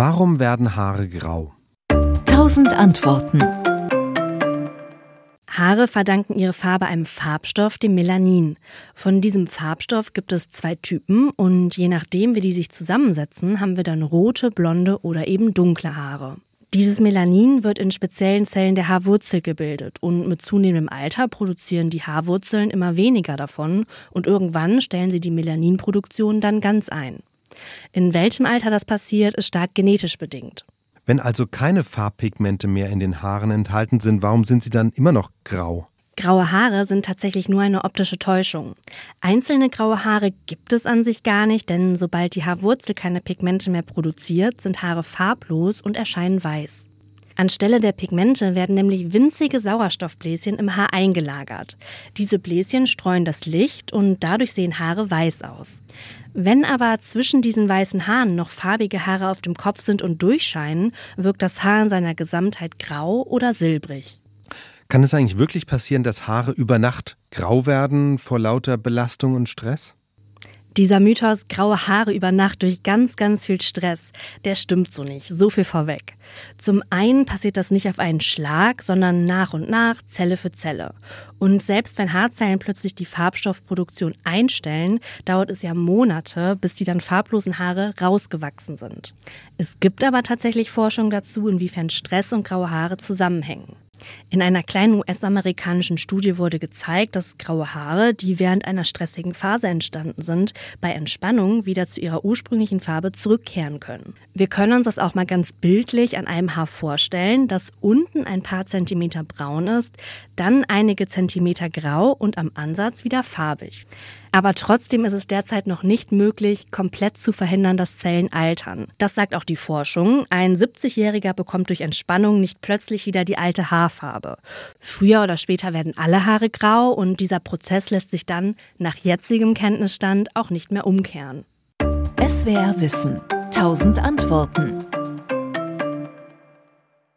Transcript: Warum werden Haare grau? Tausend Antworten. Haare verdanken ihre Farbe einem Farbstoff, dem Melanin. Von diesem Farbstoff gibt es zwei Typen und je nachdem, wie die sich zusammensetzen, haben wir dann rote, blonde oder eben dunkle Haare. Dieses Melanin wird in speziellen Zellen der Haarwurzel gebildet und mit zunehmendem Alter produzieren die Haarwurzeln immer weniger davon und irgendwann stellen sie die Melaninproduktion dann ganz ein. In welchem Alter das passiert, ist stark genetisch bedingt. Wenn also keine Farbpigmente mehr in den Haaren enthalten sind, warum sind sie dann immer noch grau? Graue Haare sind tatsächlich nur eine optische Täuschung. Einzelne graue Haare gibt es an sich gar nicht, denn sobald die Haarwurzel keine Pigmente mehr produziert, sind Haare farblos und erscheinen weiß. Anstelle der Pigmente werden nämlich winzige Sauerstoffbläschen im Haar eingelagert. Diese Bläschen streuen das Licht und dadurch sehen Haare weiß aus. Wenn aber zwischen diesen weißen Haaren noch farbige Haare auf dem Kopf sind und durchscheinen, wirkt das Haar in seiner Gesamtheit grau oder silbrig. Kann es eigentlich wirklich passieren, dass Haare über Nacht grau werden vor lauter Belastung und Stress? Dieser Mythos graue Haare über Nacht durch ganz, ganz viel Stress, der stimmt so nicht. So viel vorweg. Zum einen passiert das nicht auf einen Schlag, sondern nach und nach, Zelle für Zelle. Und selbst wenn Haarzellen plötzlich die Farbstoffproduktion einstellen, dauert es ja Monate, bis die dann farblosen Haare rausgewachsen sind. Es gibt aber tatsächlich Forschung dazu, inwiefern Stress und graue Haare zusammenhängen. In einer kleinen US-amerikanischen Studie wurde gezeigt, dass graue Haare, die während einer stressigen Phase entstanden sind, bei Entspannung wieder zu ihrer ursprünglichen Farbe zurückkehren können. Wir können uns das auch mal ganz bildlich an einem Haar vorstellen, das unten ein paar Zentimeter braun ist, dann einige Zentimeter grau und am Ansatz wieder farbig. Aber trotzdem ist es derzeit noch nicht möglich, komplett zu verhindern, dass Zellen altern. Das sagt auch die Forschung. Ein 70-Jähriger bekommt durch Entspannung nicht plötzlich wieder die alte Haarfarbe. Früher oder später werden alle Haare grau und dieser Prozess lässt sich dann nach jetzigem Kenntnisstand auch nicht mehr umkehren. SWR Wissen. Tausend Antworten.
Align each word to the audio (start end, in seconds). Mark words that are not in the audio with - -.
Warum 0.00 0.38
werden 0.38 0.76
Haare 0.76 1.08
grau? 1.08 1.54
Tausend 2.24 2.72
Antworten. 2.72 3.42
Haare 5.48 5.88
verdanken 5.88 6.38
ihre 6.38 6.52
Farbe 6.52 6.86
einem 6.86 7.04
Farbstoff, 7.04 7.78
dem 7.78 7.96
Melanin. 7.96 8.58
Von 8.94 9.20
diesem 9.20 9.48
Farbstoff 9.48 10.12
gibt 10.12 10.32
es 10.32 10.50
zwei 10.50 10.76
Typen 10.76 11.30
und 11.30 11.76
je 11.76 11.88
nachdem, 11.88 12.36
wie 12.36 12.40
die 12.40 12.52
sich 12.52 12.70
zusammensetzen, 12.70 13.58
haben 13.58 13.76
wir 13.76 13.82
dann 13.82 14.04
rote, 14.04 14.52
blonde 14.52 15.00
oder 15.02 15.26
eben 15.26 15.52
dunkle 15.52 15.96
Haare. 15.96 16.36
Dieses 16.74 17.00
Melanin 17.00 17.64
wird 17.64 17.80
in 17.80 17.90
speziellen 17.90 18.46
Zellen 18.46 18.76
der 18.76 18.86
Haarwurzel 18.86 19.40
gebildet 19.40 19.96
und 20.00 20.28
mit 20.28 20.40
zunehmendem 20.40 20.88
Alter 20.96 21.26
produzieren 21.26 21.90
die 21.90 22.02
Haarwurzeln 22.02 22.70
immer 22.70 22.96
weniger 22.96 23.34
davon 23.34 23.84
und 24.12 24.28
irgendwann 24.28 24.80
stellen 24.80 25.10
sie 25.10 25.18
die 25.18 25.32
Melaninproduktion 25.32 26.40
dann 26.40 26.60
ganz 26.60 26.88
ein. 26.88 27.18
In 27.92 28.14
welchem 28.14 28.46
Alter 28.46 28.70
das 28.70 28.84
passiert, 28.84 29.34
ist 29.34 29.46
stark 29.46 29.74
genetisch 29.74 30.18
bedingt. 30.18 30.64
Wenn 31.06 31.20
also 31.20 31.46
keine 31.46 31.84
Farbpigmente 31.84 32.68
mehr 32.68 32.90
in 32.90 33.00
den 33.00 33.22
Haaren 33.22 33.50
enthalten 33.50 33.98
sind, 34.00 34.22
warum 34.22 34.44
sind 34.44 34.62
sie 34.62 34.70
dann 34.70 34.90
immer 34.90 35.12
noch 35.12 35.30
grau? 35.44 35.86
Graue 36.18 36.50
Haare 36.50 36.84
sind 36.84 37.04
tatsächlich 37.04 37.48
nur 37.48 37.62
eine 37.62 37.84
optische 37.84 38.18
Täuschung. 38.18 38.74
Einzelne 39.20 39.70
graue 39.70 40.04
Haare 40.04 40.32
gibt 40.46 40.72
es 40.72 40.84
an 40.84 41.04
sich 41.04 41.22
gar 41.22 41.46
nicht, 41.46 41.70
denn 41.70 41.94
sobald 41.94 42.34
die 42.34 42.44
Haarwurzel 42.44 42.94
keine 42.94 43.20
Pigmente 43.20 43.70
mehr 43.70 43.82
produziert, 43.82 44.60
sind 44.60 44.82
Haare 44.82 45.04
farblos 45.04 45.80
und 45.80 45.96
erscheinen 45.96 46.42
weiß. 46.42 46.87
Anstelle 47.38 47.78
der 47.78 47.92
Pigmente 47.92 48.56
werden 48.56 48.74
nämlich 48.74 49.12
winzige 49.12 49.60
Sauerstoffbläschen 49.60 50.58
im 50.58 50.74
Haar 50.74 50.92
eingelagert. 50.92 51.76
Diese 52.16 52.40
Bläschen 52.40 52.88
streuen 52.88 53.24
das 53.24 53.46
Licht 53.46 53.92
und 53.92 54.24
dadurch 54.24 54.52
sehen 54.52 54.80
Haare 54.80 55.08
weiß 55.08 55.42
aus. 55.42 55.80
Wenn 56.34 56.64
aber 56.64 56.98
zwischen 57.00 57.40
diesen 57.40 57.68
weißen 57.68 58.08
Haaren 58.08 58.34
noch 58.34 58.50
farbige 58.50 59.06
Haare 59.06 59.30
auf 59.30 59.40
dem 59.40 59.54
Kopf 59.54 59.80
sind 59.80 60.02
und 60.02 60.20
durchscheinen, 60.20 60.92
wirkt 61.16 61.40
das 61.42 61.62
Haar 61.62 61.82
in 61.82 61.88
seiner 61.88 62.16
Gesamtheit 62.16 62.80
grau 62.80 63.22
oder 63.22 63.54
silbrig. 63.54 64.20
Kann 64.88 65.04
es 65.04 65.14
eigentlich 65.14 65.38
wirklich 65.38 65.66
passieren, 65.66 66.02
dass 66.02 66.26
Haare 66.26 66.50
über 66.50 66.80
Nacht 66.80 67.18
grau 67.30 67.66
werden 67.66 68.18
vor 68.18 68.40
lauter 68.40 68.76
Belastung 68.78 69.36
und 69.36 69.48
Stress? 69.48 69.94
Dieser 70.76 71.00
Mythos 71.00 71.48
graue 71.48 71.88
Haare 71.88 72.12
über 72.12 72.30
Nacht 72.30 72.62
durch 72.62 72.82
ganz, 72.82 73.16
ganz 73.16 73.46
viel 73.46 73.60
Stress, 73.60 74.12
der 74.44 74.54
stimmt 74.54 74.92
so 74.92 75.02
nicht. 75.02 75.26
So 75.26 75.50
viel 75.50 75.64
vorweg. 75.64 76.14
Zum 76.56 76.82
einen 76.90 77.26
passiert 77.26 77.56
das 77.56 77.70
nicht 77.70 77.88
auf 77.88 77.98
einen 77.98 78.20
Schlag, 78.20 78.82
sondern 78.82 79.24
nach 79.24 79.54
und 79.54 79.68
nach, 79.68 79.96
Zelle 80.08 80.36
für 80.36 80.52
Zelle. 80.52 80.94
Und 81.38 81.62
selbst 81.62 81.98
wenn 81.98 82.12
Haarzellen 82.12 82.58
plötzlich 82.58 82.94
die 82.94 83.06
Farbstoffproduktion 83.06 84.14
einstellen, 84.24 85.00
dauert 85.24 85.50
es 85.50 85.62
ja 85.62 85.74
Monate, 85.74 86.56
bis 86.56 86.74
die 86.74 86.84
dann 86.84 87.00
farblosen 87.00 87.58
Haare 87.58 87.94
rausgewachsen 88.00 88.76
sind. 88.76 89.14
Es 89.56 89.80
gibt 89.80 90.04
aber 90.04 90.22
tatsächlich 90.22 90.70
Forschung 90.70 91.10
dazu, 91.10 91.48
inwiefern 91.48 91.90
Stress 91.90 92.32
und 92.32 92.46
graue 92.46 92.70
Haare 92.70 92.98
zusammenhängen. 92.98 93.74
In 94.30 94.42
einer 94.42 94.62
kleinen 94.62 94.94
US-amerikanischen 94.94 95.98
Studie 95.98 96.38
wurde 96.38 96.58
gezeigt, 96.58 97.16
dass 97.16 97.38
graue 97.38 97.74
Haare, 97.74 98.14
die 98.14 98.38
während 98.38 98.64
einer 98.64 98.84
stressigen 98.84 99.34
Phase 99.34 99.68
entstanden 99.68 100.22
sind, 100.22 100.52
bei 100.80 100.92
Entspannung 100.92 101.66
wieder 101.66 101.86
zu 101.86 102.00
ihrer 102.00 102.24
ursprünglichen 102.24 102.80
Farbe 102.80 103.12
zurückkehren 103.12 103.80
können. 103.80 104.14
Wir 104.34 104.46
können 104.46 104.72
uns 104.74 104.84
das 104.84 104.98
auch 104.98 105.14
mal 105.14 105.26
ganz 105.26 105.52
bildlich 105.52 106.16
an 106.18 106.26
einem 106.26 106.56
Haar 106.56 106.66
vorstellen, 106.66 107.48
das 107.48 107.70
unten 107.80 108.24
ein 108.24 108.42
paar 108.42 108.66
Zentimeter 108.66 109.24
braun 109.24 109.66
ist, 109.66 109.96
dann 110.36 110.64
einige 110.68 111.06
Zentimeter 111.06 111.68
grau 111.70 112.12
und 112.12 112.38
am 112.38 112.52
Ansatz 112.54 113.04
wieder 113.04 113.22
farbig. 113.22 113.86
Aber 114.30 114.54
trotzdem 114.54 115.04
ist 115.04 115.12
es 115.12 115.26
derzeit 115.26 115.66
noch 115.66 115.82
nicht 115.82 116.12
möglich, 116.12 116.70
komplett 116.70 117.18
zu 117.18 117.32
verhindern, 117.32 117.76
dass 117.76 117.96
Zellen 117.96 118.32
altern. 118.32 118.88
Das 118.98 119.14
sagt 119.14 119.34
auch 119.34 119.44
die 119.44 119.56
Forschung. 119.56 120.26
Ein 120.30 120.56
70-Jähriger 120.56 121.32
bekommt 121.32 121.70
durch 121.70 121.80
Entspannung 121.80 122.40
nicht 122.40 122.60
plötzlich 122.60 123.06
wieder 123.06 123.24
die 123.24 123.38
alte 123.38 123.70
Haarfarbe. 123.88 124.36
Früher 124.78 125.22
oder 125.22 125.36
später 125.36 125.72
werden 125.72 125.94
alle 125.96 126.26
Haare 126.26 126.50
grau 126.50 126.90
und 126.90 127.20
dieser 127.20 127.40
Prozess 127.40 127.90
lässt 127.90 128.10
sich 128.10 128.26
dann 128.26 128.54
nach 128.78 128.96
jetzigem 128.96 129.54
Kenntnisstand 129.54 130.28
auch 130.34 130.50
nicht 130.50 130.70
mehr 130.70 130.86
umkehren. 130.86 131.44
SWR 132.20 132.74
Wissen. 132.78 133.20
Tausend 133.50 133.98
Antworten. 133.98 134.87